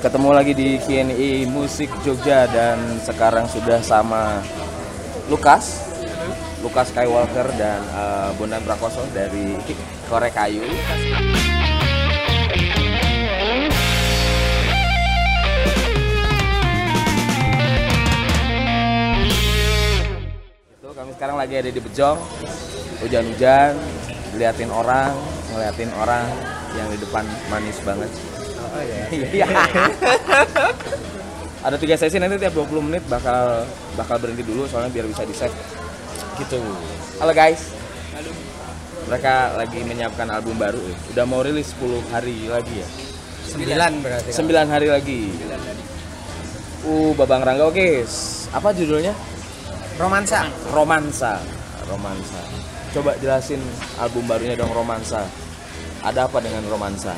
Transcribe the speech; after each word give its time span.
Ketemu 0.00 0.32
lagi 0.32 0.56
di 0.56 0.80
KNI 0.80 1.44
Musik 1.52 1.92
Jogja 2.00 2.48
dan 2.48 2.80
sekarang 3.04 3.44
sudah 3.44 3.84
sama 3.84 4.40
Lukas, 5.28 5.92
Lukas 6.64 6.88
Skywalker 6.88 7.44
dan 7.60 7.84
uh, 7.92 8.32
Bondan 8.40 8.64
Prakoso 8.64 9.04
dari 9.12 9.60
Korek 10.08 10.32
Kayu. 10.32 10.64
Itu 20.80 20.88
kami 20.96 21.12
sekarang 21.12 21.36
lagi 21.36 21.60
ada 21.60 21.68
di 21.68 21.76
Bejong, 21.76 22.16
hujan-hujan, 23.04 23.76
liatin 24.40 24.72
orang, 24.72 25.12
ngeliatin 25.52 25.92
orang 25.92 26.24
yang 26.72 26.88
di 26.88 26.96
depan 26.96 27.28
manis 27.52 27.76
banget. 27.84 28.39
Oh. 28.70 28.82
Iya. 29.10 29.46
Ada 31.60 31.76
tiga 31.76 31.98
sesi 31.98 32.16
nanti 32.16 32.40
tiap 32.40 32.54
20 32.56 32.86
menit 32.88 33.04
bakal 33.10 33.66
bakal 33.98 34.16
berhenti 34.16 34.46
dulu 34.46 34.64
soalnya 34.64 34.88
biar 34.94 35.06
bisa 35.10 35.26
di 35.26 35.34
save. 35.34 35.54
Gitu. 36.38 36.60
Halo 37.20 37.32
guys. 37.34 37.74
Halo. 38.16 38.30
Mereka 39.10 39.34
lagi 39.58 39.80
menyiapkan 39.84 40.30
album 40.30 40.56
baru 40.56 40.80
ya. 40.80 40.96
Udah 41.12 41.24
mau 41.26 41.42
rilis 41.42 41.74
10 41.76 42.14
hari 42.14 42.48
lagi 42.48 42.80
ya. 42.80 42.88
Sembilan 43.50 43.92
berarti. 44.00 44.30
9 44.30 44.72
hari 44.72 44.88
lagi. 44.88 45.20
Uh, 46.86 47.12
Babang 47.18 47.44
Rangga 47.44 47.68
oke. 47.68 48.06
Apa 48.54 48.72
judulnya? 48.72 49.12
Romansa. 50.00 50.48
Romansa. 50.72 51.42
Romansa. 51.90 52.40
Coba 52.94 53.18
jelasin 53.20 53.60
album 54.00 54.24
barunya 54.24 54.56
dong 54.56 54.72
Romansa. 54.72 55.26
Ada 56.00 56.24
apa 56.24 56.40
dengan 56.40 56.64
Romansa? 56.70 57.12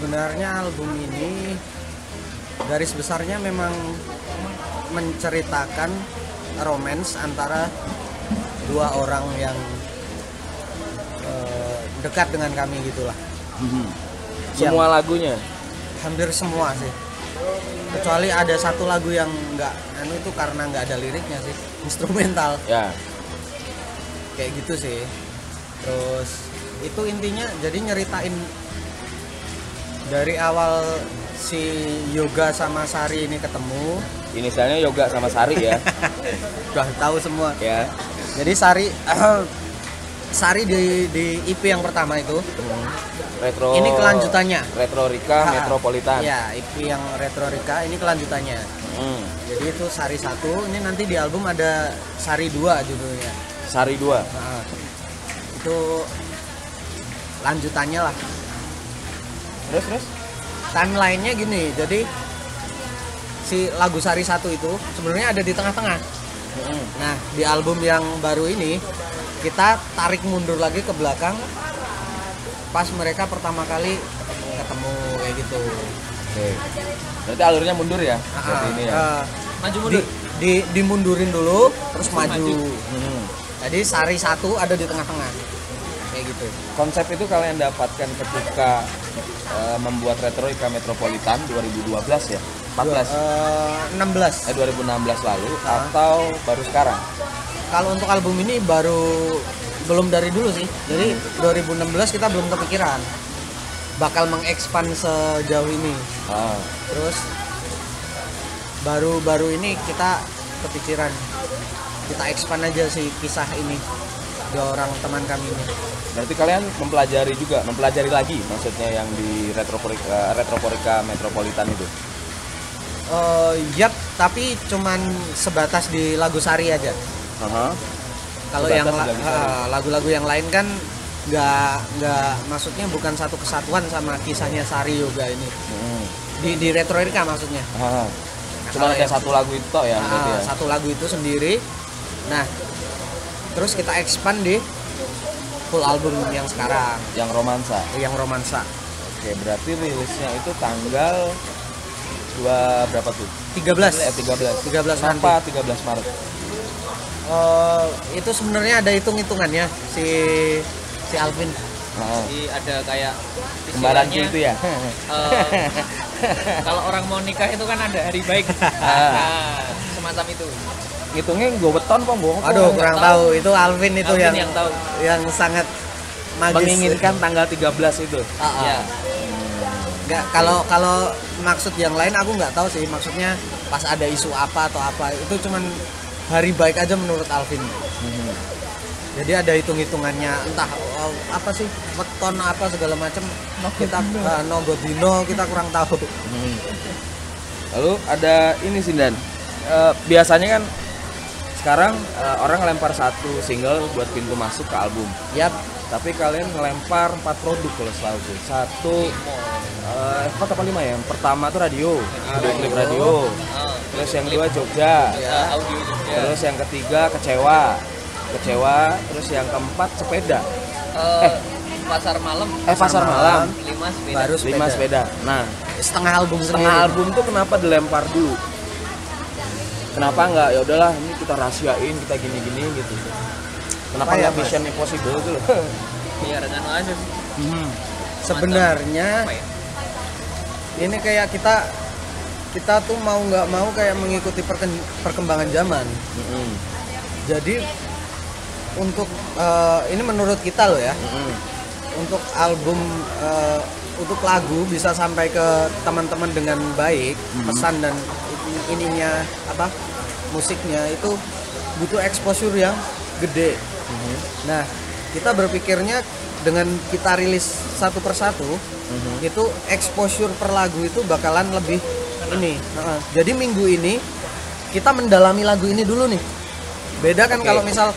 Sebenarnya 0.00 0.64
album 0.64 0.88
ini 0.96 1.52
garis 2.64 2.96
besarnya 2.96 3.36
memang 3.36 3.68
menceritakan 4.96 5.92
romance 6.64 7.20
antara 7.20 7.68
dua 8.64 8.96
orang 8.96 9.28
yang 9.36 9.56
eh, 11.20 11.76
dekat 12.00 12.32
dengan 12.32 12.48
kami 12.56 12.80
gitulah. 12.88 13.12
Semua 14.56 14.88
lagunya. 14.88 15.36
Hampir 16.00 16.32
semua 16.32 16.72
sih. 16.80 16.88
Kecuali 17.92 18.32
ada 18.32 18.56
satu 18.56 18.88
lagu 18.88 19.12
yang 19.12 19.28
nggak 19.28 20.00
anu 20.00 20.16
itu 20.16 20.32
karena 20.32 20.64
nggak 20.64 20.88
ada 20.88 20.96
liriknya 20.96 21.44
sih, 21.44 21.52
instrumental. 21.92 22.56
Ya. 22.64 22.88
kayak 24.32 24.56
gitu 24.64 24.72
sih 24.88 25.04
terus 25.84 26.48
itu 26.80 27.02
intinya 27.04 27.44
jadi 27.60 27.76
nyeritain 27.92 28.32
dari 30.10 30.34
awal 30.36 30.82
si 31.32 31.62
Yoga 32.10 32.50
sama 32.50 32.82
Sari 32.84 33.24
ini 33.24 33.38
ketemu 33.38 34.02
Inisialnya 34.30 34.78
Yoga 34.78 35.06
sama 35.06 35.26
Sari 35.26 35.56
ya. 35.58 35.78
udah 36.70 36.86
tahu 36.96 37.16
semua 37.18 37.50
ya. 37.56 37.86
jadi 38.34 38.52
Sari 38.52 38.86
Sari 40.30 40.62
di 40.62 40.82
di 41.08 41.26
IP 41.44 41.62
yang 41.64 41.80
pertama 41.80 42.14
itu 42.14 42.38
Retro. 43.40 43.72
ini 43.72 43.90
kelanjutannya 43.90 44.60
Retro 44.76 45.08
Rika 45.08 45.38
Ah, 45.40 45.52
Metropolitan. 45.56 46.20
ya 46.20 46.52
IP 46.52 46.86
yang 46.86 47.02
Retro 47.16 47.46
Rika 47.46 47.82
ini 47.82 47.96
kelanjutannya 47.96 48.58
Hmm. 48.90 49.22
jadi 49.48 49.70
itu 49.70 49.86
Sari 49.88 50.14
satu 50.14 50.66
ini 50.66 50.78
nanti 50.78 51.06
di 51.06 51.16
album 51.16 51.42
ada 51.42 51.88
Sari 52.14 52.46
2 52.46 52.58
judulnya 52.84 53.32
Sari 53.64 53.94
2. 53.96 54.12
Nah, 54.12 54.60
itu 55.54 55.76
lanjutannya 57.40 58.00
lah 58.02 58.14
Terus 59.70 59.84
terus? 59.86 60.04
timelinenya 60.70 61.34
gini 61.34 61.74
jadi 61.74 62.06
si 63.42 63.66
lagu 63.74 63.98
Sari 63.98 64.22
satu 64.22 64.46
itu 64.46 64.70
sebenarnya 64.94 65.34
ada 65.34 65.42
di 65.42 65.50
tengah-tengah 65.50 65.98
nah 66.94 67.14
di 67.34 67.42
album 67.42 67.82
yang 67.82 67.98
baru 68.22 68.46
ini 68.46 68.78
kita 69.42 69.82
tarik 69.98 70.22
mundur 70.22 70.62
lagi 70.62 70.78
ke 70.78 70.94
belakang 70.94 71.34
pas 72.70 72.86
mereka 72.94 73.26
pertama 73.26 73.66
kali 73.66 73.98
ketemu 74.62 74.92
kayak 75.18 75.34
gitu 75.42 75.58
Oke. 76.30 76.46
Berarti 77.26 77.42
alurnya 77.42 77.74
mundur 77.74 77.98
ya? 77.98 78.14
Seperti 78.14 78.54
Ah, 78.54 78.70
ini 78.70 78.82
ya. 78.86 78.92
eh, 78.94 79.22
maju 79.58 79.74
di, 79.74 79.82
mundur 79.82 80.02
di 80.38 80.52
dimundurin 80.70 81.30
dulu 81.34 81.60
terus 81.90 82.06
maju, 82.14 82.30
maju. 82.30 82.56
Hmm. 82.70 83.22
jadi 83.66 83.78
Sari 83.82 84.14
satu 84.14 84.54
ada 84.54 84.78
di 84.78 84.86
tengah-tengah 84.86 85.30
kayak 86.14 86.24
gitu 86.30 86.46
Konsep 86.78 87.10
itu 87.10 87.26
kalian 87.26 87.58
dapatkan 87.58 88.08
ketika 88.14 88.86
eh, 89.52 89.78
membuat 89.78 90.18
Retro 90.18 90.46
Rika 90.46 90.68
Metropolitan 90.68 91.38
2012 91.46 91.90
ya? 92.28 92.40
14 92.70 93.08
Eh, 93.10 93.76
16 93.94 94.46
eh 94.46 94.54
2016 94.54 94.86
lalu 95.20 95.50
Ah. 95.60 95.84
atau 95.84 96.14
baru 96.44 96.62
sekarang? 96.62 96.98
kalau 97.68 97.94
untuk 97.94 98.06
album 98.06 98.34
ini 98.40 98.58
baru 98.60 99.30
belum 99.86 100.06
dari 100.06 100.30
dulu 100.30 100.50
sih 100.50 100.66
jadi 100.86 101.14
2016 101.38 101.86
kita 102.10 102.26
belum 102.26 102.46
kepikiran 102.48 102.98
bakal 103.96 104.26
mengekspan 104.26 104.90
sejauh 104.90 105.66
ini 105.68 105.94
Ah. 106.26 106.58
terus 106.88 107.14
baru-baru 108.80 109.54
ini 109.54 109.76
kita 109.84 110.18
kepikiran 110.62 111.12
kita 112.08 112.24
expand 112.26 112.64
aja 112.64 112.84
sih 112.86 113.06
kisah 113.18 113.46
ini 113.56 113.76
dua 114.50 114.64
orang 114.72 114.90
teman 114.98 115.22
kami 115.24 115.46
ini 115.46 115.64
Berarti 116.10 116.34
kalian 116.34 116.66
mempelajari 116.76 117.38
juga, 117.38 117.62
mempelajari 117.62 118.10
lagi 118.10 118.34
maksudnya 118.44 118.90
yang 118.90 119.06
di 119.14 119.54
Retroporika, 119.54 120.34
Retroporika 120.34 121.06
Metropolitan 121.06 121.70
itu. 121.70 121.86
Eh, 123.10 123.54
yap 123.74 123.90
tapi 124.14 124.54
cuman 124.66 124.98
sebatas 125.34 125.86
di 125.86 126.14
lagu 126.14 126.38
Sari 126.38 126.70
aja 126.70 126.94
Aha. 127.42 127.74
kalau 128.50 128.66
Sebatas 128.66 128.78
yang 129.06 129.18
eh, 129.18 129.64
lagu-lagu 129.66 130.08
yang 130.08 130.22
lain 130.22 130.46
kan 130.46 130.66
nggak 131.26 131.74
nggak 131.98 132.30
maksudnya 132.46 132.86
bukan 132.86 133.14
satu 133.14 133.34
kesatuan 133.34 133.82
sama 133.86 134.14
kisahnya 134.22 134.62
Sari 134.62 134.98
Yoga 134.98 135.26
ini 135.26 135.46
Hmm. 135.46 136.02
di 136.38 136.50
di 136.54 136.68
Retro 136.70 136.98
Erika 136.98 137.22
maksudnya 137.22 137.62
Ah. 137.78 138.06
Nah, 138.06 138.06
Cuma 138.70 138.86
kalau 138.86 138.94
ada 138.94 139.06
satu 139.10 139.30
lagu 139.34 139.50
itu 139.50 139.66
toh 139.74 139.82
ya, 139.82 139.98
berarti 139.98 140.30
ya. 140.30 140.40
satu 140.46 140.64
lagu 140.70 140.86
itu 140.86 141.06
sendiri 141.06 141.58
nah 142.30 142.46
terus 143.52 143.72
kita 143.72 143.92
expand 143.94 144.40
di 144.40 144.56
full 145.66 145.82
album 145.82 146.12
yang 146.28 146.44
sekarang 146.44 146.98
Yang 147.12 147.30
romansa. 147.30 147.78
yang 147.96 148.12
romansa 148.12 148.60
Oke, 149.12 149.36
berarti 149.36 149.70
rilisnya 149.74 150.28
itu 150.34 150.50
tanggal 150.56 151.16
dua 152.36 152.58
berapa 152.88 153.10
tuh? 153.10 153.28
13 153.52 154.00
Eh, 154.00 154.12
13. 154.16 154.64
13 154.64 154.98
nanti 154.98 155.20
Kenapa 155.20 155.44
13 155.44 155.80
Maret? 155.84 156.06
Eh, 157.30 157.86
itu 158.16 158.30
sebenarnya 158.32 158.80
ada 158.80 158.90
hitung-hitungannya 158.90 159.64
si 159.88 160.06
si 161.04 161.16
Alvin 161.16 161.50
Ah. 161.92 162.22
jadi 162.22 162.48
ada 162.48 162.74
kayak 162.82 163.14
Kembaran 163.68 164.06
istilahnya, 164.08 164.30
itu 164.30 164.38
ya. 164.40 164.54
eh, 164.56 165.46
kalau 166.62 166.86
orang 166.86 167.04
mau 167.04 167.20
nikah 167.20 167.46
itu 167.46 167.60
kan 167.60 167.76
ada 167.76 167.98
hari 168.00 168.22
baik 168.22 168.46
Ah. 168.72 169.10
nah, 169.12 169.58
semacam 169.92 170.24
itu 170.26 170.46
Ngitungnya 171.10 171.48
gue 171.52 171.70
beton 171.70 172.00
kok, 172.00 172.16
gue 172.16 172.34
aduh 172.44 172.70
kurang 172.70 172.96
tahu. 172.96 173.24
itu 173.34 173.50
Alvin 173.50 173.94
itu 173.94 174.06
Alvin 174.08 174.22
yang 174.22 174.36
yang 174.38 174.52
tahu. 174.54 174.68
yang 175.02 175.20
sangat 175.26 175.66
magis 176.38 176.62
menginginkan 176.62 177.14
tanggal 177.18 177.44
13 177.44 178.06
itu. 178.06 178.20
Ah, 178.36 178.44
ah. 178.46 178.62
ya 178.62 178.78
Nggak, 180.06 180.24
kalau 180.34 180.58
kalau 180.66 180.96
maksud 181.40 181.70
yang 181.74 181.94
lain 181.94 182.10
aku 182.12 182.34
nggak 182.34 182.50
tahu 182.50 182.66
sih 182.66 182.82
maksudnya 182.86 183.38
pas 183.66 183.82
ada 183.82 184.02
isu 184.02 184.26
apa 184.30 184.66
atau 184.66 184.82
apa 184.82 185.14
itu 185.14 185.34
cuman 185.40 185.62
hari 186.26 186.50
baik 186.50 186.78
aja 186.78 186.94
menurut 186.94 187.26
Alvin 187.26 187.62
Hmm. 188.00 188.32
jadi 189.14 189.44
ada 189.44 189.52
hitung-hitungannya 189.52 190.32
entah 190.48 190.66
oh, 190.98 191.12
apa 191.30 191.52
sih 191.52 191.68
weton 191.94 192.34
apa 192.40 192.64
segala 192.66 192.96
macam 192.96 193.22
kita 193.76 194.00
uh, 194.00 194.42
nogodino 194.48 195.22
kita 195.28 195.44
kurang 195.46 195.68
tahu 195.70 196.00
Hmm. 196.00 196.56
Lalu 197.70 197.92
ada 198.08 198.34
ini 198.64 198.82
sih 198.82 198.90
Dan. 198.90 199.14
Eh, 199.62 199.92
biasanya 200.08 200.58
kan 200.58 200.62
sekarang 201.60 201.92
eh, 201.92 202.36
orang 202.40 202.60
lempar 202.64 202.90
satu 202.90 203.40
single 203.40 203.84
buat 203.92 204.08
pintu 204.10 204.32
masuk 204.34 204.64
ke 204.64 204.76
album. 204.76 205.04
ya 205.32 205.52
Tapi 205.90 206.14
kalian 206.14 206.46
ngelempar 206.54 207.10
empat 207.12 207.34
produk 207.42 207.72
kalau 207.74 207.92
selalu 207.92 208.18
tuh. 208.22 208.38
Satu 208.46 208.96
eh 209.90 210.24
empat 210.30 210.48
apa 210.50 210.62
lima 210.62 210.80
ya? 210.80 210.94
Yang 210.94 211.04
pertama 211.04 211.50
tuh 211.50 211.60
radio, 211.60 211.90
video 211.98 212.50
klip 212.56 212.72
radio. 212.72 213.08
Ah, 213.50 213.74
Terus 213.90 214.10
yang 214.14 214.24
kedua 214.24 214.46
Jogja. 214.48 214.96
ya, 215.12 215.38
audio 215.50 215.78
juga 215.82 216.14
Terus 216.24 216.40
yang 216.40 216.56
ketiga 216.62 217.00
kecewa. 217.10 217.60
Kecewa, 218.30 218.78
terus 219.10 219.26
yang 219.28 219.46
keempat 219.50 219.90
sepeda. 219.98 220.38
Eh, 220.94 221.34
pasar 221.90 222.16
malam 222.22 222.46
Eh 222.62 222.76
pasar 222.78 223.02
malam. 223.02 223.50
lima 223.60 223.88
sepeda 223.90 224.14
baru 224.14 224.34
Lima 224.38 224.66
sepeda. 224.70 225.02
Nah, 225.26 225.42
setengah 225.82 226.12
album 226.14 226.38
setengah 226.38 226.70
sendiri. 226.70 226.84
album 226.86 227.06
tuh 227.10 227.24
kenapa 227.26 227.54
dilempar 227.58 228.04
dulu 228.14 228.34
kenapa 229.90 230.22
nggak 230.22 230.48
ya 230.54 230.60
udahlah 230.62 230.92
ini 230.94 231.09
kita 231.30 231.38
rahasiain 231.38 231.94
kita 231.94 232.14
gini 232.18 232.38
gini 232.42 232.62
gitu 232.74 232.94
kenapa 233.94 234.10
Apa 234.10 234.18
ya? 234.18 234.30
Mission 234.34 234.66
Impossible 234.66 235.14
gitu 235.14 235.30
loh 235.30 235.42
biar 236.20 236.42
anu 236.42 236.68
aja 236.68 236.90
sih 236.90 237.08
Hmm. 237.30 237.70
sebenarnya 238.20 239.22
ya 239.22 239.38
ini 240.82 240.96
kayak 240.98 241.30
kita 241.30 241.62
kita 242.50 242.82
tuh 242.82 242.98
mau 242.98 243.22
nggak 243.22 243.46
mau 243.46 243.70
kayak 243.70 243.94
mengikuti 243.94 244.42
perkembangan 245.00 245.46
zaman 245.48 245.86
Mm-mm. 246.18 246.50
jadi 247.24 247.62
untuk 248.74 249.06
eh, 249.38 249.80
ini 249.88 250.02
menurut 250.02 250.42
kita 250.42 250.66
loh 250.66 250.82
ya 250.82 250.90
Mm-mm. 250.92 251.30
untuk 251.96 252.20
album 252.34 252.76
eh, 253.22 253.62
untuk 253.96 254.18
lagu 254.20 254.66
bisa 254.66 254.90
sampai 254.90 255.30
ke 255.30 255.46
teman-teman 255.80 256.28
dengan 256.28 256.58
baik 256.74 257.14
pesan 257.46 257.78
dan 257.78 257.94
ini- 258.44 258.66
ininya 258.74 259.22
apa 259.48 259.70
musiknya 260.34 260.86
itu 260.90 261.14
butuh 261.82 262.00
exposure 262.02 262.54
yang 262.54 262.74
gede. 263.20 263.56
Nah 264.46 264.62
kita 265.10 265.34
berpikirnya 265.34 266.02
dengan 266.40 266.66
kita 266.88 267.20
rilis 267.20 267.44
satu 267.76 268.00
persatu 268.00 268.46
itu 269.20 269.44
exposure 269.70 270.32
per 270.40 270.50
lagu 270.50 270.80
itu 270.82 271.04
bakalan 271.06 271.46
lebih 271.54 271.78
ini. 272.30 272.54
Heeh. 272.58 272.98
jadi 273.14 273.32
minggu 273.34 273.64
ini 273.66 273.98
kita 274.70 274.94
mendalami 274.94 275.42
lagu 275.42 275.66
ini 275.66 275.82
dulu 275.82 276.06
nih. 276.10 276.22
Beda 277.02 277.26
kan 277.26 277.42
Oke. 277.42 277.46
kalau 277.48 277.62
misal 277.66 277.90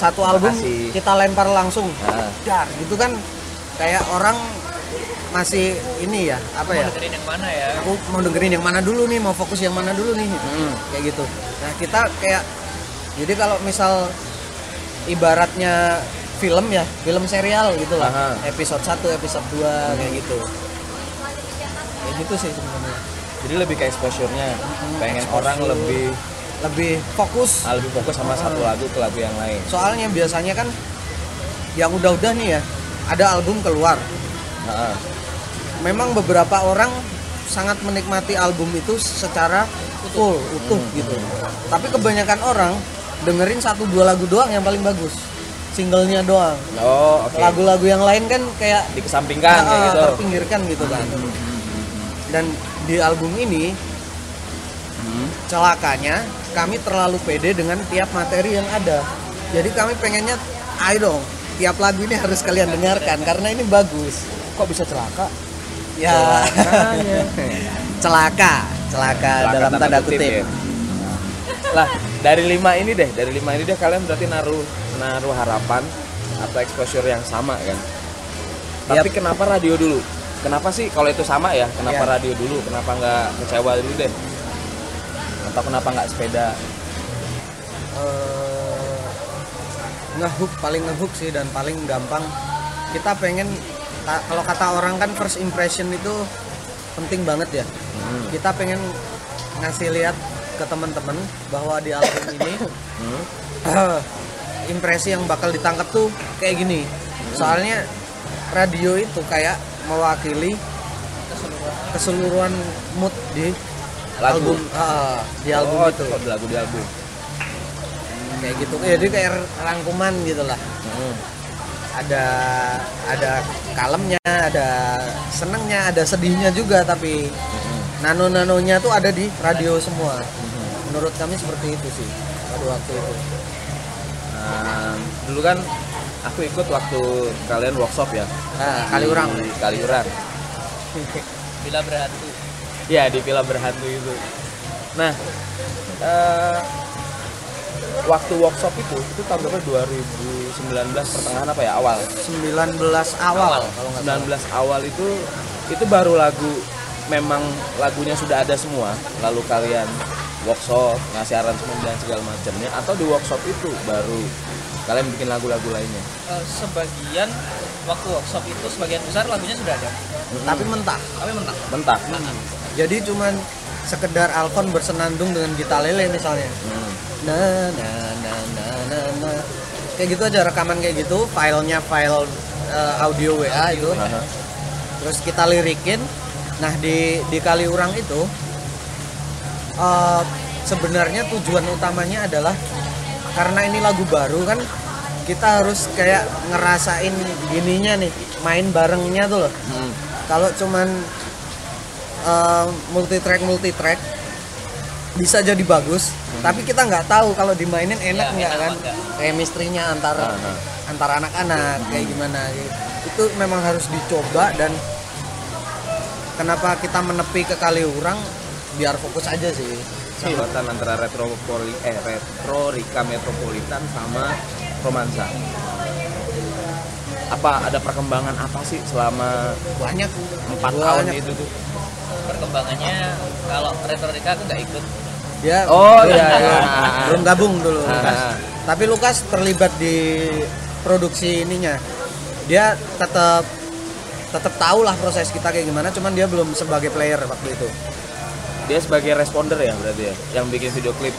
satu 0.00 0.24
album 0.24 0.52
kita 0.92 1.12
lempar 1.16 1.48
langsung. 1.48 1.88
Ah. 2.08 2.28
dar 2.44 2.68
gitu 2.80 2.96
kan. 2.96 3.12
Kayak 3.76 4.06
orang 4.14 4.38
masih 5.34 5.74
ini 5.98 6.30
ya 6.30 6.38
apa 6.54 6.70
Mau 6.70 6.78
ya? 6.78 6.86
dengerin 6.90 7.12
yang 7.18 7.26
mana 7.26 7.48
ya? 7.50 7.68
Aku 7.82 7.92
mau 8.14 8.20
dengerin 8.22 8.52
yang 8.54 8.64
mana 8.64 8.78
dulu 8.78 9.02
nih 9.10 9.18
mau 9.18 9.34
fokus 9.34 9.58
yang 9.58 9.74
mana 9.74 9.90
dulu 9.90 10.14
nih. 10.14 10.28
Mm. 10.30 10.72
kayak 10.94 11.02
gitu. 11.10 11.24
Nah 11.62 11.70
kita 11.78 12.00
kayak 12.22 12.42
jadi 13.18 13.32
kalau 13.34 13.56
misal 13.62 14.06
ibaratnya 15.06 16.00
film 16.38 16.66
ya 16.70 16.84
film 17.02 17.24
serial 17.26 17.74
gitu 17.78 17.98
lah. 17.98 18.10
Aha. 18.10 18.28
episode 18.48 18.82
1 18.82 19.16
episode 19.18 19.46
2 19.58 19.98
kayak 19.98 20.12
gitu. 20.22 20.36
Kayak 22.04 22.14
gitu 22.24 22.34
sih 22.38 22.50
sebenarnya. 22.52 22.96
Jadi 23.44 23.54
lebih 23.60 23.76
ke 23.76 23.84
exposure-nya. 23.90 24.56
Pengen 25.02 25.24
orang 25.34 25.58
lebih 25.60 26.08
lebih 26.64 26.96
fokus. 27.12 27.68
Ah, 27.68 27.76
lebih 27.76 27.92
fokus 27.92 28.16
sama 28.16 28.32
satu 28.32 28.56
lagu 28.64 28.88
ke 28.88 28.96
lagu 28.96 29.18
yang 29.20 29.34
lain. 29.36 29.60
soalnya 29.68 30.08
biasanya 30.08 30.56
kan 30.56 30.68
yang 31.74 31.90
udah-udah 31.92 32.32
nih 32.38 32.56
ya 32.56 32.60
ada 33.10 33.36
album 33.36 33.58
keluar 33.60 33.98
Nah, 34.64 34.96
memang 35.84 36.16
beberapa 36.16 36.64
orang 36.64 36.88
sangat 37.44 37.76
menikmati 37.84 38.34
album 38.34 38.72
itu 38.72 38.96
secara 38.96 39.68
full 40.16 40.40
utuh 40.56 40.80
gitu. 40.96 41.16
Tapi 41.68 41.86
kebanyakan 41.92 42.40
orang 42.44 42.72
dengerin 43.24 43.60
satu 43.60 43.84
dua 43.88 44.14
lagu 44.14 44.24
doang 44.28 44.48
yang 44.48 44.64
paling 44.64 44.80
bagus. 44.80 45.12
Singlenya 45.74 46.22
doang. 46.22 46.54
Oh 46.78 47.26
oke. 47.26 47.34
lagu-lagu 47.34 47.82
yang 47.82 47.98
lain 47.98 48.30
kan 48.30 48.38
kayak 48.62 48.86
Dikesampingkan 48.94 49.58
kayak 49.58 49.74
ah, 49.74 49.86
gitu. 49.90 50.00
terpinggirkan 50.06 50.60
gitu 50.70 50.84
kan. 50.86 51.04
Dan 52.30 52.44
di 52.86 52.96
album 53.02 53.32
ini 53.36 53.74
Hmm. 55.04 55.28
celakanya 55.52 56.24
kami 56.56 56.80
terlalu 56.80 57.20
pede 57.28 57.52
dengan 57.52 57.76
tiap 57.92 58.08
materi 58.16 58.56
yang 58.56 58.64
ada. 58.72 59.04
Jadi 59.52 59.68
kami 59.76 59.92
pengennya 60.00 60.32
ayo 60.88 61.12
dong 61.12 61.22
tiap 61.60 61.76
lagu 61.78 62.02
ini 62.02 62.16
harus 62.18 62.40
kalian 62.42 62.72
dengarkan 62.74 63.22
karena 63.22 63.52
ini 63.54 63.62
bagus 63.68 64.26
Kok 64.54 64.66
bisa 64.66 64.84
celaka? 64.84 65.26
ya 65.94 66.42
Celakanya. 66.42 67.22
celaka 68.02 68.54
celaka 68.90 69.32
dalam 69.48 69.70
tanda 69.78 69.98
kutip, 70.02 70.42
ya. 70.42 70.44
Lah, 71.70 71.86
dari 72.18 72.46
lima 72.46 72.74
ini 72.74 72.94
deh, 72.94 73.10
dari 73.10 73.30
lima 73.30 73.54
ini 73.54 73.62
deh 73.62 73.74
kalian 73.74 74.02
berarti 74.02 74.26
naruh 74.26 74.62
naruh 74.98 75.34
harapan 75.34 75.82
atau 76.38 76.58
exposure 76.58 77.06
yang 77.06 77.22
sama 77.22 77.54
kan? 77.58 77.78
Tapi 78.90 79.08
kenapa 79.10 79.46
radio 79.46 79.78
dulu? 79.78 79.98
Kenapa 80.42 80.68
sih 80.68 80.90
kalau 80.90 81.08
itu 81.08 81.22
sama 81.22 81.54
ya? 81.54 81.70
Kenapa 81.72 82.04
Iya. 82.04 82.10
radio 82.18 82.32
dulu? 82.36 82.58
Kenapa 82.66 82.90
nggak 82.94 83.24
kecewa 83.42 83.72
dulu 83.78 83.92
deh? 83.96 84.12
Atau 85.48 85.62
kenapa 85.62 85.88
nggak 85.94 86.08
sepeda? 86.10 86.46
Eh, 87.94 89.04
ngehook 90.18 90.52
paling 90.58 90.82
ngehook 90.82 91.12
sih 91.14 91.30
dan 91.30 91.46
paling 91.50 91.78
gampang 91.86 92.22
kita 92.90 93.14
pengen 93.16 93.46
kalau 94.04 94.42
kata 94.42 94.66
orang 94.74 94.94
kan 94.96 95.10
first 95.12 95.36
impression 95.36 95.88
itu 95.88 96.12
penting 96.94 97.22
banget 97.22 97.62
ya 97.62 97.66
Hmm. 97.94 98.26
kita 98.28 98.52
pengen 98.52 98.76
ngasih 99.58 99.88
lihat 99.90 100.12
ke 100.54 100.64
teman-teman 100.64 101.16
bahwa 101.48 101.80
di 101.80 101.90
album 101.90 102.24
ini 102.32 102.52
Hmm? 103.00 103.22
impresi 104.72 105.10
yang 105.10 105.24
bakal 105.24 105.48
ditangkap 105.48 105.88
tuh 105.88 106.08
kayak 106.36 106.58
gini 106.58 106.84
soalnya 107.32 107.80
radio 108.50 108.94
itu 108.94 109.20
kayak 109.26 109.56
mewakili 109.84 110.52
keseluruhan 111.90 112.52
mood 112.96 113.12
di 113.32 113.50
Lagu. 114.16 114.38
album 114.38 114.58
ah, 114.72 115.18
di 115.42 115.50
album 115.50 115.76
oh, 115.76 115.88
itu 115.88 116.02
kok 116.04 116.20
di 116.20 116.28
lagu 116.28 116.44
di 116.46 116.56
album. 116.56 116.84
kayak 118.38 118.54
gitu 118.60 118.74
jadi 118.78 119.06
kayak 119.08 119.30
rangkuman 119.58 120.12
gitu 120.22 120.42
lah 120.44 120.58
Hmm. 120.84 121.14
Ada 121.94 122.24
ada 123.06 123.32
kalemnya 123.72 124.18
ada 124.24 124.98
senengnya 125.30 125.90
ada 125.90 126.02
sedihnya 126.02 126.50
juga 126.50 126.82
tapi 126.82 127.28
Hmm. 127.28 127.80
nano 128.02 128.26
nanonya 128.28 128.76
tuh 128.78 128.90
ada 128.90 129.08
di 129.08 129.30
radio 129.40 129.78
semua 129.78 130.18
menurut 130.86 131.14
kami 131.16 131.34
seperti 131.34 131.72
itu 131.72 131.88
sih 131.92 132.08
pada 132.50 132.64
waktu 132.68 132.92
itu 132.92 133.14
Nah, 134.34 134.92
dulu 135.24 135.40
kan 135.40 135.56
aku 136.22 136.44
ikut 136.44 136.68
waktu 136.68 137.00
kalian 137.48 137.80
workshop 137.80 138.12
ya. 138.12 138.28
nah 138.60 138.84
kali 138.92 139.08
orang 139.08 139.32
Di 139.32 139.48
Kaliurang. 139.56 140.04
bila 141.64 141.80
berhantu 141.80 142.28
Ya 142.84 143.08
di 143.08 143.24
Villa 143.24 143.40
Berhantu 143.40 143.88
itu. 143.88 144.12
Nah, 145.00 145.16
eh, 145.98 146.58
waktu 148.04 148.32
workshop 148.36 148.74
itu 148.76 148.96
itu 149.00 149.22
tahun 149.26 149.40
berapa? 149.44 149.58
2019 149.64 150.92
pertengahan 150.94 151.48
apa 151.48 151.62
ya? 151.64 151.72
Awal? 151.80 151.98
19 152.04 152.78
awal, 153.20 153.62
kalau 153.64 153.88
nggak 153.92 154.04
salah. 154.04 154.40
19 154.48 154.58
awal 154.60 154.80
itu 154.84 155.06
itu 155.72 155.84
baru 155.88 156.12
lagu 156.20 156.52
memang 157.08 157.40
lagunya 157.80 158.16
sudah 158.16 158.44
ada 158.44 158.56
semua. 158.56 158.92
Lalu 159.24 159.40
kalian 159.48 159.88
workshop 160.44 161.00
ngasih 161.16 161.40
aransemen 161.40 161.78
dan 161.84 161.96
segala 162.00 162.22
macamnya. 162.24 162.68
Atau 162.76 162.92
di 162.96 163.04
workshop 163.08 163.40
itu 163.48 163.72
baru 163.88 164.20
kalian 164.84 165.06
bikin 165.16 165.28
lagu-lagu 165.32 165.68
lainnya. 165.72 166.02
Eh, 166.32 166.42
sebagian 166.44 167.28
waktu 167.88 168.08
workshop 168.12 168.44
itu 168.44 168.66
sebagian 168.68 169.00
besar 169.04 169.24
lagunya 169.28 169.56
sudah 169.56 169.74
ada. 169.76 169.90
Tapi 170.44 170.62
mentah. 170.68 171.00
Tapi 171.20 171.30
mentah. 171.32 171.56
Mentah. 171.72 171.98
Jadi 172.74 172.96
cuman 173.06 173.32
sekedar 173.84 174.32
Alfon 174.32 174.72
bersenandung 174.72 175.30
dengan 175.36 175.52
gita 175.56 175.78
lele 175.84 176.08
misalnya. 176.08 176.48
Hmm. 176.48 176.92
Nah 177.24 177.72
nah 177.72 178.08
nah 178.20 178.40
nah 178.54 178.74
nah 178.90 179.06
nah 179.24 179.38
kayak 179.96 180.08
gitu 180.12 180.22
aja 180.24 180.40
rekaman 180.44 180.78
kayak 180.80 181.06
gitu 181.06 181.24
filenya 181.30 181.80
file 181.80 182.26
eh, 182.68 182.94
audio 183.00 183.40
WA 183.40 183.66
itu 183.72 183.90
Aha. 183.92 184.20
terus 185.00 185.18
kita 185.20 185.48
lirikin 185.48 186.00
nah 186.60 186.70
di 186.78 187.20
di 187.28 187.38
Kaliurang 187.40 187.92
itu 187.96 188.20
eh, 189.76 190.22
sebenarnya 190.64 191.28
tujuan 191.32 191.64
utamanya 191.70 192.24
adalah 192.28 192.54
karena 193.34 193.60
ini 193.66 193.78
lagu 193.82 194.04
baru 194.06 194.46
kan 194.46 194.60
kita 195.24 195.64
harus 195.64 195.88
kayak 195.96 196.22
ngerasain 196.52 197.12
gininya 197.48 197.96
nih 197.96 198.12
main 198.44 198.68
barengnya 198.70 199.24
tuh 199.26 199.48
loh 199.48 199.52
Hmm. 199.72 199.90
kalau 200.28 200.48
cuman 200.56 200.88
multi 202.92 203.20
track 203.20 203.44
multi 203.44 203.68
track 203.72 204.00
bisa 205.14 205.38
jadi 205.38 205.62
bagus 205.62 206.10
tapi 206.40 206.60
kita 206.60 206.84
nggak 206.84 207.06
tahu 207.06 207.32
kalau 207.32 207.54
dimainin 207.54 207.96
enak 207.96 208.34
Ya, 208.34 208.50
nggak 208.50 208.52
kan? 208.58 208.72
chemistry-nya 209.16 209.94
antar 209.94 210.18
Aha. 210.18 210.52
antar 210.84 211.10
anak-anak 211.16 211.80
kayak 211.88 212.04
gimana. 212.04 212.50
Itu 213.04 213.30
memang 213.36 213.62
harus 213.62 213.88
dicoba 213.88 214.52
dan 214.52 214.68
kenapa 216.34 216.76
kita 216.76 217.00
menepi 217.00 217.46
ke 217.46 217.56
Kaliurang 217.56 218.18
biar 218.76 218.98
fokus 218.98 219.24
aja 219.24 219.48
sih. 219.48 219.78
Sahabatan 220.20 220.68
antara 220.68 220.98
retropoli 220.98 221.72
eh 221.80 221.96
retro 221.96 222.68
Rika 222.68 223.00
Metropolitan 223.02 223.82
sama 223.88 224.34
romansa. 224.82 225.24
Apa 227.32 227.66
ada 227.66 227.78
perkembangan 227.80 228.36
apa 228.36 228.60
sih 228.62 228.78
selama 228.84 229.56
banyak. 229.80 230.10
empat 230.54 230.72
tahun 230.72 231.06
itu 231.12 231.30
tuh 231.32 231.48
perkembangannya 232.24 232.96
kalau 233.44 233.72
retorika 233.82 234.28
aku 234.32 234.42
nggak 234.44 234.60
ikut 234.62 234.84
dia 235.40 235.58
Oh, 235.66 236.00
belum- 236.00 236.08
iya, 236.10 236.26
iya. 236.34 236.58
belum 237.06 237.22
gabung 237.22 237.54
dulu 237.58 237.80
Ah. 237.82 237.92
Lukas. 237.92 238.18
tapi 238.64 238.84
Lukas 238.86 239.16
terlibat 239.24 239.72
di 239.76 239.96
produksi 240.80 241.42
ininya 241.42 241.76
dia 242.44 242.72
tetap 242.96 243.44
tetap 244.28 244.52
tahu 244.54 244.82
lah 244.82 244.92
proses 244.94 245.28
kita 245.28 245.48
kayak 245.48 245.64
gimana 245.64 245.88
cuman 245.88 246.10
dia 246.10 246.24
belum 246.24 246.52
sebagai 246.52 246.88
player 246.88 247.20
waktu 247.22 247.48
itu 247.50 247.68
dia 248.64 248.78
sebagai 248.78 249.12
responder 249.12 249.56
ya 249.58 249.72
berarti 249.74 250.02
ya 250.02 250.14
yang 250.34 250.48
bikin 250.48 250.68
video 250.70 250.92
klip 250.94 251.12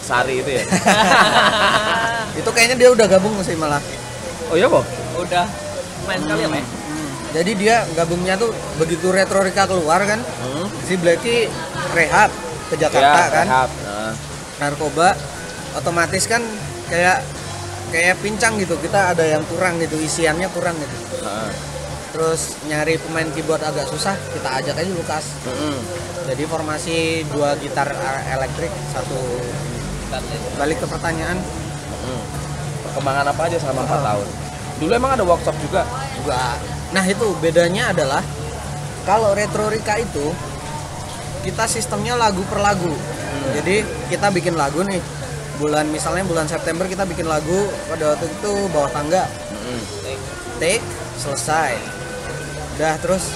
Sari 0.00 0.38
itu 0.38 0.50
ya 0.52 0.64
itu 2.40 2.48
kayaknya 2.48 2.76
dia 2.76 2.90
udah 2.90 3.06
gabung 3.06 3.38
sih 3.40 3.54
malah 3.54 3.78
oh 4.48 4.56
iya 4.56 4.66
kok 4.66 4.82
udah 5.16 5.46
main 6.02 6.18
sekali 6.18 6.42
ya 6.42 6.48
Pak? 6.50 6.64
Jadi 7.32 7.52
dia 7.56 7.88
gabungnya 7.92 8.36
tuh 8.36 8.52
begitu 8.76 9.08
retorika 9.08 9.64
keluar 9.64 10.04
kan, 10.04 10.20
Hmm. 10.20 10.68
si 10.84 10.94
Blacky 10.96 11.48
rehab 11.92 12.28
ke 12.68 12.76
Jakarta 12.76 13.18
Ya, 13.18 13.32
kan, 13.32 13.46
rehab. 13.48 13.70
Nah, 13.82 14.12
narkoba, 14.58 15.16
otomatis 15.72 16.28
kan 16.28 16.44
kayak 16.86 17.24
kayak 17.88 18.20
pincang 18.20 18.60
gitu. 18.60 18.76
Kita 18.76 19.16
ada 19.16 19.24
yang 19.24 19.40
kurang 19.48 19.80
gitu, 19.80 19.96
isiannya 19.96 20.48
kurang 20.52 20.76
gitu. 20.76 20.96
nah. 21.20 21.48
Terus 22.12 22.60
nyari 22.68 23.00
pemain 23.00 23.24
keyboard 23.26 23.64
agak 23.64 23.88
susah, 23.88 24.12
kita 24.36 24.60
ajak 24.60 24.76
aja 24.76 24.92
Lukas. 24.92 25.24
Mm-mm. 25.48 25.76
Jadi 26.28 26.44
formasi 26.44 26.96
dua 27.32 27.56
gitar 27.56 27.88
elektrik, 28.28 28.68
satu 28.92 29.16
balik 30.54 30.76
ke 30.76 30.86
pertanyaan 30.86 31.40
Mm. 32.02 32.22
Perkembangan 32.82 33.30
apa 33.30 33.42
aja 33.46 33.56
selama 33.56 33.86
4 33.86 33.94
Oh. 33.94 34.02
tahun? 34.02 34.26
Dulu 34.76 34.92
emang 34.92 35.12
ada 35.14 35.24
workshop 35.24 35.54
juga. 35.62 35.86
juga. 36.18 36.58
Nah 36.92 37.04
itu 37.04 37.26
bedanya 37.40 37.90
adalah 37.90 38.20
kalau 39.02 39.32
retorika 39.32 39.98
itu 39.98 40.30
kita 41.42 41.64
sistemnya 41.66 42.14
lagu 42.14 42.44
per 42.46 42.60
lagu. 42.60 42.92
Jadi 43.52 43.82
kita 44.06 44.30
bikin 44.30 44.54
lagu 44.54 44.84
nih 44.84 45.00
bulan 45.58 45.86
misalnya 45.88 46.24
bulan 46.24 46.46
September 46.46 46.86
kita 46.86 47.04
bikin 47.04 47.26
lagu 47.26 47.68
pada 47.86 48.14
waktu 48.14 48.26
itu 48.26 48.52
bawah 48.72 48.88
tangga 48.88 49.28
Mm-mm. 49.52 49.80
take 50.58 50.82
selesai 51.14 51.76
udah 52.74 52.96
terus 52.98 53.30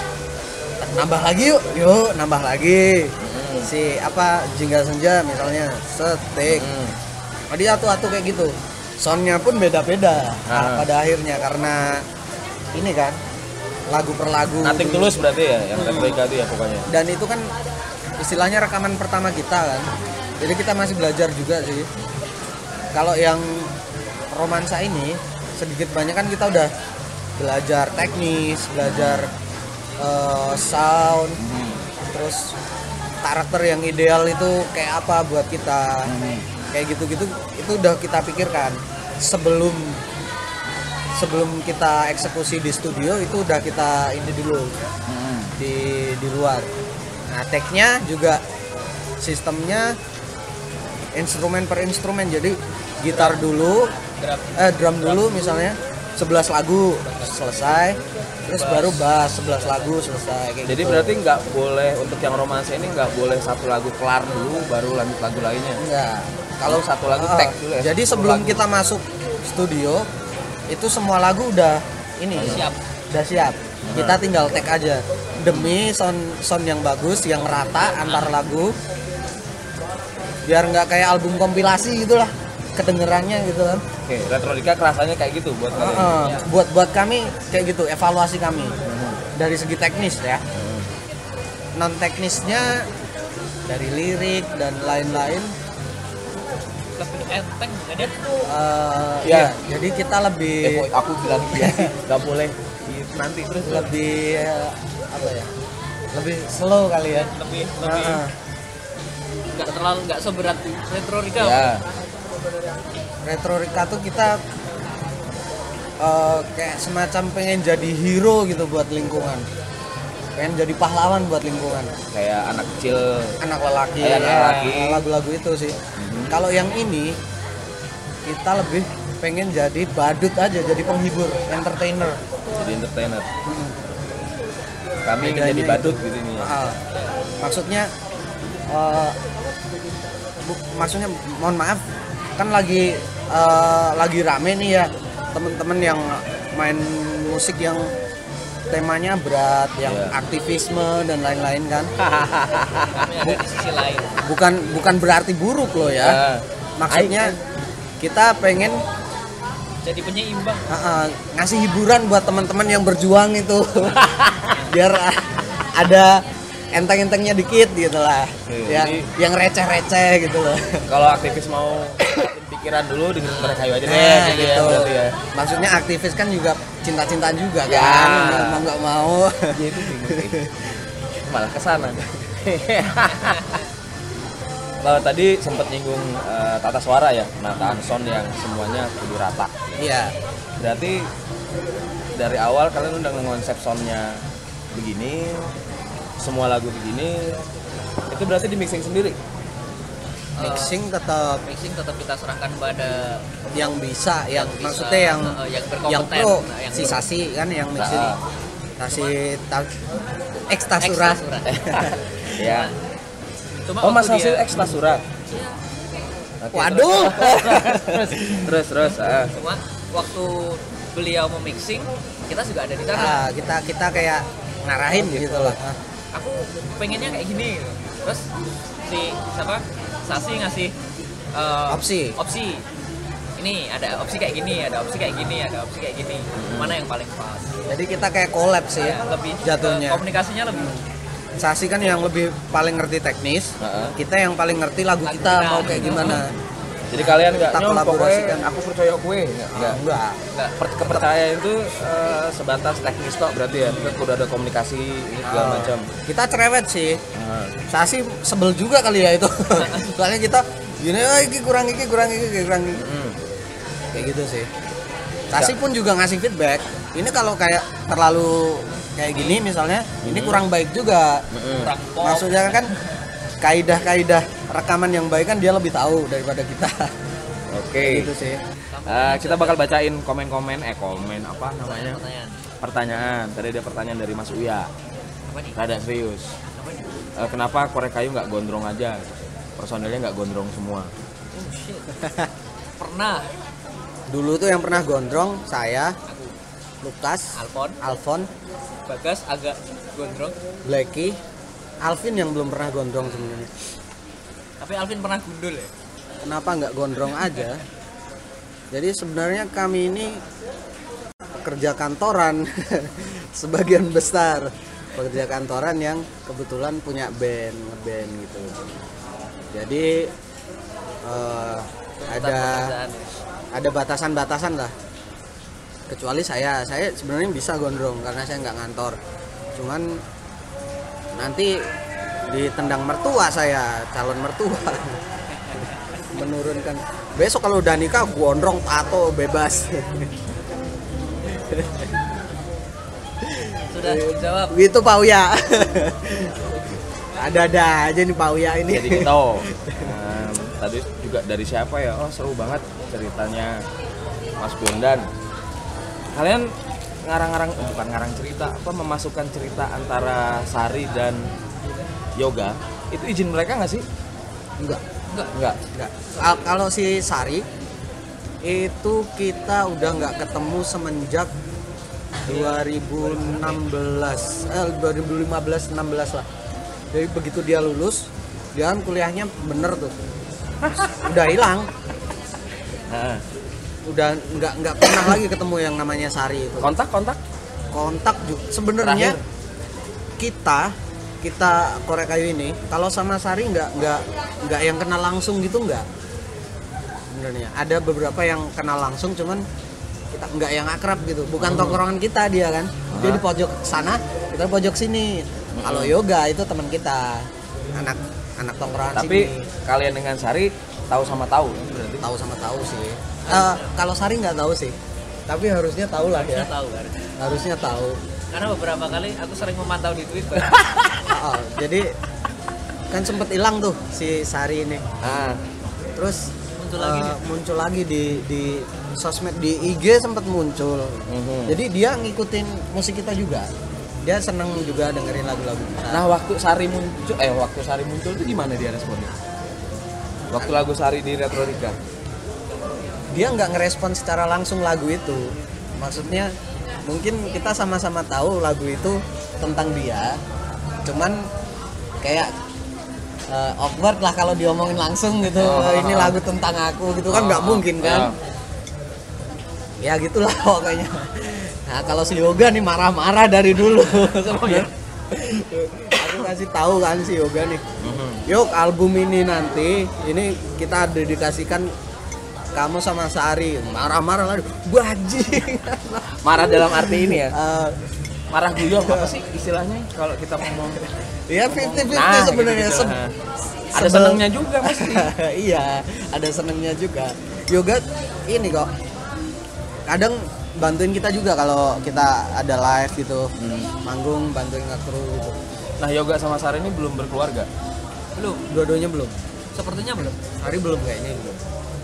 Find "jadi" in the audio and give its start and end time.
7.55-7.79, 20.37-20.52, 52.29-52.53, 60.67-60.81, 67.87-68.03, 99.69-99.88, 117.61-117.91, 120.55-120.73, 129.49-129.83, 130.61-130.83, 132.57-132.71, 135.49-135.62, 159.83-160.03, 168.91-169.07, 237.69-237.85, 246.97-247.05, 308.73-308.88, 319.54-320.09, 348.81-348.89, 376.95-377.07, 421.63-421.91, 431.47-431.65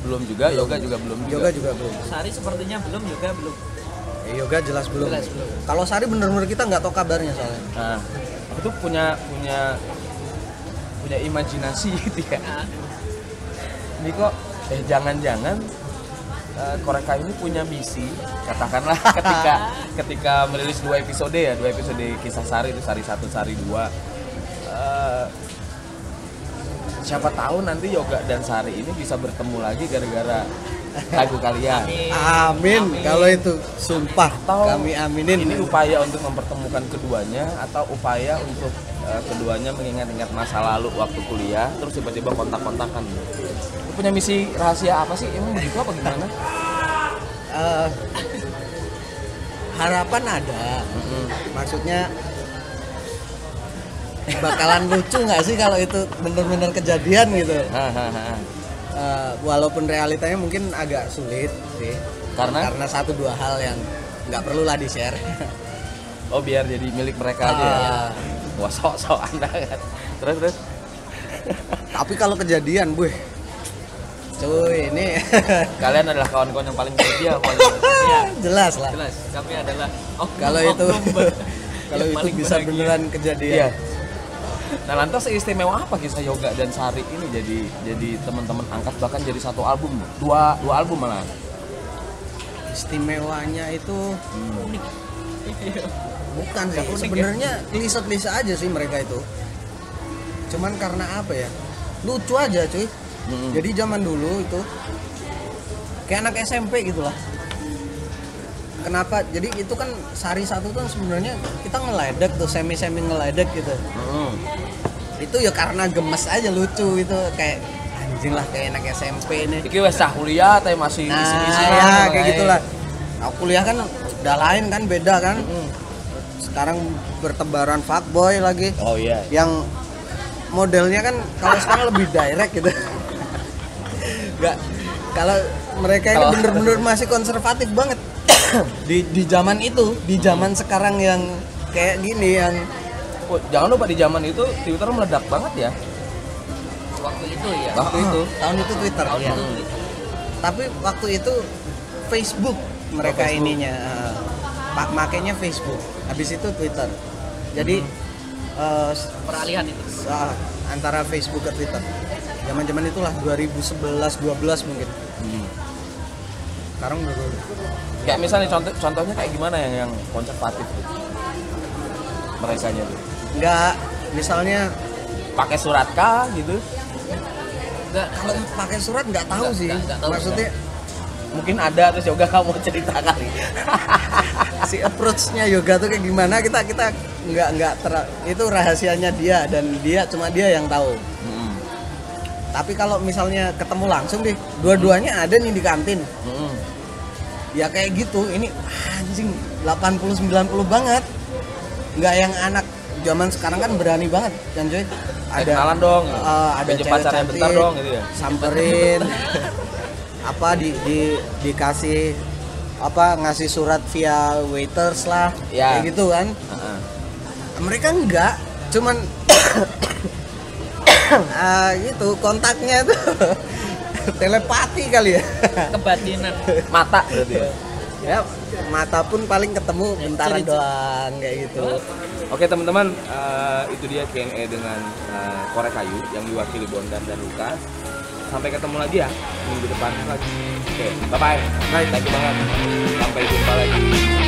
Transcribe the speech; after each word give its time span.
Belum 0.02 0.20
juga, 0.24 0.46
Yoga 0.48 0.76
juga 0.80 0.96
belum 0.96 1.18
juga. 1.28 1.32
yoga 1.36 1.50
juga. 1.52 1.70
belum. 1.76 1.92
Sari 2.08 2.30
sepertinya 2.32 2.76
belum 2.88 3.02
juga 3.04 3.28
belum. 3.36 3.54
Eh, 4.22 4.34
yoga 4.40 4.58
jelas 4.64 4.86
belum. 4.88 5.08
Jelas 5.12 5.28
belum. 5.28 5.48
kalau 5.68 5.84
Sari 5.84 6.08
bener-bener 6.08 6.48
kita 6.48 6.64
nggak 6.64 6.80
tahu 6.80 6.92
kabarnya 6.96 7.36
soalnya. 7.36 7.62
Nah, 7.76 7.98
itu 8.56 8.68
punya 8.80 9.04
punya 9.28 9.76
punya 11.04 11.18
imajinasi 11.20 11.92
gitu 12.08 12.20
ya. 12.32 12.40
nah, 12.40 12.64
Ini 14.02 14.10
kok 14.16 14.32
eh 14.72 14.80
jangan-jangan 14.88 15.56
eh, 16.56 16.76
Korek 16.84 17.04
Kayu 17.04 17.24
ini 17.28 17.34
punya 17.38 17.62
misi 17.64 18.04
katakanlah 18.48 18.98
ketika 19.18 19.54
ketika 20.02 20.34
merilis 20.50 20.80
dua 20.80 21.00
episode 21.00 21.36
ya 21.36 21.56
dua 21.56 21.72
episode 21.72 22.02
kisah 22.20 22.44
Sari 22.44 22.72
itu 22.72 22.82
Sari 22.82 23.02
satu 23.04 23.26
Sari 23.28 23.54
dua. 23.68 23.88
Eh, 24.72 25.26
siapa 27.02 27.28
tahu 27.34 27.66
nanti 27.66 27.90
Yoga 27.90 28.22
dan 28.30 28.40
Sari 28.40 28.78
ini 28.78 28.90
bisa 28.94 29.18
bertemu 29.18 29.58
lagi 29.58 29.84
gara-gara 29.90 30.46
lagu 31.12 31.36
kalian. 31.40 31.84
Amin. 32.12 32.82
Kalau 33.00 33.26
itu 33.28 33.56
sumpah 33.80 34.30
Atau 34.44 34.68
kami 34.68 34.92
aminin. 34.92 35.44
Ini 35.48 35.56
upaya 35.60 36.04
untuk 36.04 36.20
mempertemukan 36.20 36.82
keduanya 36.92 37.44
atau 37.64 37.88
upaya 37.88 38.36
untuk 38.44 38.72
eh, 39.08 39.22
keduanya 39.28 39.70
mengingat-ingat 39.72 40.30
masa 40.36 40.60
lalu 40.60 40.92
waktu 40.96 41.20
kuliah 41.28 41.68
terus 41.80 41.96
tiba-tiba 41.96 42.32
kontak-kontakan. 42.36 43.04
Lu 43.88 43.92
punya 43.96 44.10
misi 44.12 44.52
rahasia 44.56 45.04
apa 45.04 45.16
sih? 45.16 45.28
Emang 45.32 45.56
begitu 45.56 45.76
apa 45.80 45.90
gimana? 45.96 46.26
Eh, 47.52 47.88
harapan 49.80 50.22
ada. 50.40 50.64
Maksudnya 51.56 52.00
bakalan 54.38 54.86
lucu 54.86 55.18
nggak 55.18 55.42
sih 55.42 55.58
kalau 55.58 55.74
itu 55.76 56.06
bener-bener 56.22 56.70
kejadian 56.70 57.26
gitu. 57.36 57.58
Eh, 58.92 59.32
walaupun 59.40 59.88
realitanya 59.88 60.36
mungkin 60.36 60.68
agak 60.76 61.08
sulit 61.08 61.48
sih. 61.80 61.96
Karena 62.36 62.68
Karena 62.68 62.86
satu 62.88 63.16
dua 63.16 63.32
hal 63.32 63.56
yang 63.60 63.78
nggak 64.28 64.42
perlu 64.44 64.68
lah 64.68 64.76
di 64.76 64.88
share. 64.88 65.16
oh 66.32 66.40
biar 66.44 66.64
jadi 66.68 66.88
milik 66.92 67.16
mereka 67.16 67.56
aja 67.56 67.64
ya. 67.64 67.76
Ah. 67.76 68.08
Wah 68.60 68.72
sok-sok 68.72 69.20
anda 69.32 69.48
kan. 69.48 69.80
Terus 70.20 70.36
terus. 70.44 70.56
Tapi 71.92 72.14
kalau 72.14 72.36
kejadian, 72.36 72.94
buh, 72.94 73.10
cuy 74.38 74.92
ini 74.92 75.18
Kalian 75.82 76.06
adalah 76.12 76.28
kawan-kawan 76.30 76.70
yang 76.70 76.78
paling 76.78 76.94
pokoknya. 77.40 77.68
Iya, 78.02 78.22
jelas 78.42 78.74
lah. 78.82 78.90
jelas. 78.90 79.14
Kami 79.30 79.52
adalah 79.54 79.88
oh, 80.18 80.28
Kalau 80.42 80.60
itu 80.60 80.84
kalau 81.92 82.06
itu 82.08 82.26
bisa 82.34 82.54
beneran 82.64 83.02
Iya. 83.56 83.68
Nah 84.72 84.94
lantas 84.96 85.28
istimewa 85.28 85.84
apa 85.84 85.94
kisah 85.96 86.24
Yoga 86.24 86.50
dan 86.56 86.72
Sari 86.72 87.04
ini 87.04 87.26
jadi 87.28 87.58
jadi 87.84 88.08
teman-teman 88.24 88.64
angkat 88.72 88.94
bahkan 88.98 89.20
jadi 89.22 89.40
satu 89.40 89.62
album 89.62 89.92
dua 90.18 90.56
dua 90.60 90.82
album 90.82 91.04
malah. 91.04 91.22
Istimewanya 92.72 93.68
itu 93.68 94.16
Hmm. 94.32 94.72
bukan 96.32 96.66
sih 96.72 96.80
Unik 96.80 96.88
ya? 96.88 96.96
sebenarnya 96.96 97.50
lisa-lisa 97.74 98.30
aja 98.32 98.54
sih 98.56 98.68
mereka 98.70 99.02
itu. 99.04 99.20
Cuman 100.48 100.72
karena 100.80 101.20
apa 101.20 101.32
ya? 101.36 101.48
Lucu 102.08 102.34
aja 102.40 102.64
cuy. 102.64 102.86
Mm-mm. 103.22 103.50
Jadi 103.54 103.68
zaman 103.76 104.02
dulu 104.02 104.42
itu 104.42 104.60
kayak 106.08 106.26
anak 106.26 106.34
SMP 106.42 106.82
gitu 106.88 107.04
lah. 107.04 107.14
Kenapa? 108.82 109.22
Jadi 109.30 109.48
itu 109.56 109.74
kan 109.78 109.88
sari 110.12 110.42
satu 110.42 110.70
tuh 110.70 110.82
sebenarnya 110.90 111.32
kita 111.62 111.78
ngeledek 111.78 112.34
tuh 112.34 112.50
semi-semi 112.50 113.00
ngeledek 113.00 113.48
gitu. 113.54 113.70
Mm-mm. 113.70 114.30
Itu 115.22 115.38
ya 115.38 115.54
karena 115.54 115.86
gemes 115.86 116.26
aja 116.26 116.50
lucu 116.50 116.98
itu 116.98 117.18
kayak 117.38 117.62
anjing 117.94 118.34
lah 118.34 118.42
kayak 118.50 118.74
anak 118.74 118.90
SMP 118.90 119.46
nih. 119.46 119.62
Iki 119.62 119.78
wes 119.80 119.94
sah 119.94 120.10
kuliah 120.10 120.58
tapi 120.58 120.74
masih 120.74 121.06
Nah, 121.06 121.22
isi-isi 121.22 121.62
ya 121.62 121.70
lah, 121.78 122.06
kayak 122.10 122.26
gitulah. 122.34 122.58
Aku 123.22 123.46
kuliah 123.46 123.62
kan 123.62 123.76
udah 124.22 124.36
lain 124.36 124.64
kan 124.66 124.82
beda 124.90 125.14
kan. 125.22 125.36
Sekarang 126.42 126.76
bertebaran 127.22 127.80
fuckboy 127.80 128.42
lagi 128.42 128.74
Oh 128.82 128.98
iya. 128.98 129.22
yang 129.30 129.62
modelnya 130.52 131.00
kan 131.00 131.14
kalau 131.38 131.56
sekarang 131.62 131.84
lebih 131.94 132.06
direct 132.10 132.52
gitu. 132.52 132.68
Enggak 134.42 134.56
kalau 135.14 135.36
mereka 135.80 136.08
ini 136.12 136.24
bener-bener 136.34 136.76
masih 136.82 137.06
konservatif 137.06 137.70
banget 137.72 137.96
di 138.84 138.98
di 139.08 139.22
zaman 139.24 139.58
itu, 139.58 139.96
di 140.04 140.16
zaman 140.16 140.52
sekarang 140.52 141.00
yang 141.00 141.20
kayak 141.70 142.00
gini 142.00 142.36
yang 142.36 142.54
Oh, 143.30 143.40
jangan 143.48 143.72
lupa 143.72 143.88
di 143.88 143.96
zaman 143.96 144.20
itu 144.22 144.44
Twitter 144.60 144.84
meledak 144.92 145.24
banget 145.24 145.52
ya. 145.56 145.70
waktu 147.00 147.24
itu 147.32 147.48
ya. 147.48 147.72
Waktu 147.72 147.96
itu. 147.98 148.20
tahun 148.36 148.56
itu 148.60 148.72
Twitter 148.76 149.04
Tahun 149.08 149.20
ya. 149.24 149.32
itu 149.32 149.44
Tapi 150.38 150.62
waktu 150.84 151.06
itu 151.16 151.32
Facebook 152.06 152.58
mereka 152.92 153.24
Oh, 153.24 153.24
Facebook. 153.24 153.40
ininya 153.40 153.74
pak 154.72 154.88
makainya 154.92 155.32
Facebook. 155.34 155.80
Habis 156.06 156.28
itu 156.36 156.48
Twitter. 156.52 156.88
Jadi 157.56 157.76
eh, 158.54 158.92
peralihan 159.24 159.64
itu. 159.64 159.80
ah, 160.06 160.28
antara 160.68 161.00
Facebook 161.02 161.40
ke 161.42 161.56
Twitter. 161.56 161.80
Zaman-zaman 162.44 162.84
itulah 162.84 163.12
2011 163.24 164.20
12 164.20 164.68
mungkin. 164.68 164.88
Hmm. 165.24 165.46
Sekarang 166.76 166.98
udah. 167.00 167.16
Kayak 168.02 168.18
misalnya 168.18 168.48
contoh 168.50 168.72
contohnya 168.76 169.14
kayak 169.14 169.30
gimana 169.30 169.56
yang 169.58 169.72
yang 169.86 169.90
konservatif 170.10 170.66
tuh? 170.66 170.84
Mereka 172.42 172.68
tuh 172.74 172.98
Enggak 173.38 173.72
misalnya 174.12 174.60
pakai 175.38 175.56
surat 175.56 175.86
kah 175.94 176.26
gitu? 176.34 176.58
Enggak, 177.92 178.08
kalau 178.18 178.34
pakai 178.58 178.78
surat 178.82 179.04
nggak 179.06 179.26
tahu 179.30 179.44
Nggak, 179.46 179.58
sih. 179.58 179.68
nggak, 179.70 179.80
nggak 179.86 179.98
tahu. 180.02 180.10
Maksudnya 180.12 180.48
Mungkin 181.32 181.56
ada 181.56 181.96
terus 181.96 182.04
Yoga 182.04 182.28
kamu 182.28 182.52
cerita 182.66 182.92
kali. 183.00 183.24
si 184.70 184.78
approach-nya 184.78 185.48
yoga 185.50 185.74
tuh 185.74 185.90
kayak 185.90 186.04
gimana 186.06 186.38
kita 186.38 186.62
kita 186.62 186.94
nggak 187.28 187.48
nggak 187.58 187.72
ter 187.82 187.92
itu 188.30 188.44
rahasianya 188.46 189.10
dia 189.16 189.44
dan 189.50 189.64
dia 189.82 190.06
cuma 190.06 190.30
dia 190.30 190.54
yang 190.54 190.68
tahu. 190.70 190.92
Mm-mm. 190.94 191.50
Tapi 192.52 192.72
kalau 192.76 193.00
misalnya 193.02 193.50
ketemu 193.56 193.84
langsung 193.88 194.20
deh, 194.22 194.36
dua-duanya 194.60 195.24
ada 195.24 195.34
nih 195.34 195.52
di 195.52 195.62
kantin. 195.64 196.00
Mm-mm. 196.24 196.52
Ya 197.52 197.66
kayak 197.68 197.92
gitu. 197.94 198.24
Ini 198.26 198.48
anjing 198.98 199.28
80 199.62 200.18
90 200.18 200.64
banget. 200.64 201.04
Nggak 201.94 202.14
yang 202.16 202.32
anak 202.42 202.64
zaman 203.02 203.28
sekarang 203.28 203.58
kan 203.60 203.70
berani 203.76 204.08
banget 204.08 204.32
kan 204.54 204.64
cuy. 204.66 204.84
Eh, 205.32 205.44
kenalan 205.44 205.78
dong. 205.80 206.04
eh, 206.06 206.52
ada 206.54 206.70
cewek 206.72 206.92
pacarnya 206.92 207.24
bentar 207.24 207.50
dong 207.50 207.72
gitu 207.76 207.90
ya. 207.92 208.02
Samperin. 208.12 209.00
apa 210.22 210.54
di, 210.54 210.70
di 210.86 211.18
dikasih 211.42 212.14
apa 212.78 213.18
ngasih 213.18 213.50
surat 213.50 213.82
via 213.90 214.38
waiters 214.46 215.10
lah 215.10 215.34
Ya. 215.50 215.82
kayak 215.82 215.90
gitu 215.90 216.14
kan 216.14 216.30
Heeh. 216.30 216.78
mereka 217.58 217.90
enggak 217.90 218.38
cuman 218.70 219.02
ah 221.42 221.74
gitu 221.74 222.14
kontaknya 222.18 222.86
tuh 222.86 223.34
telepati 224.22 224.82
kali 224.90 225.10
ya 225.18 225.22
kebatinan. 225.74 226.34
Mata 226.68 227.00
berarti 227.06 227.34
ya. 227.34 227.50
ya 228.02 228.18
mata 228.68 229.00
pun 229.06 229.22
paling 229.24 229.54
ketemu 229.54 229.86
bentaran 229.94 230.42
Ciri-ciri. 230.42 230.50
doang 230.50 231.12
kayak 231.22 231.36
gitu 231.46 231.64
Oke 232.32 232.48
teman-teman, 232.48 232.88
eh, 232.96 233.62
itu 233.76 233.84
dia 233.92 234.08
Q&A 234.08 234.48
dengan 234.48 234.80
eh, 235.12 235.42
Korek 235.52 235.76
Kayu 235.76 236.00
yang 236.16 236.24
diwakili 236.24 236.64
Bondan 236.64 237.04
dan 237.04 237.20
Lukas. 237.20 237.60
Sampai 238.32 238.48
ketemu 238.48 238.80
lagi 238.80 239.04
ya 239.04 239.08
minggu 239.52 239.68
depan 239.68 239.92
lagi. 240.08 240.32
Oke, 240.72 240.88
bye 241.12 241.20
bye. 241.20 241.40
Bye, 241.68 241.84
thank 241.92 242.08
you 242.08 242.12
banget. 242.16 242.36
Sampai 242.96 243.22
jumpa 243.28 243.52
lagi. 243.52 244.21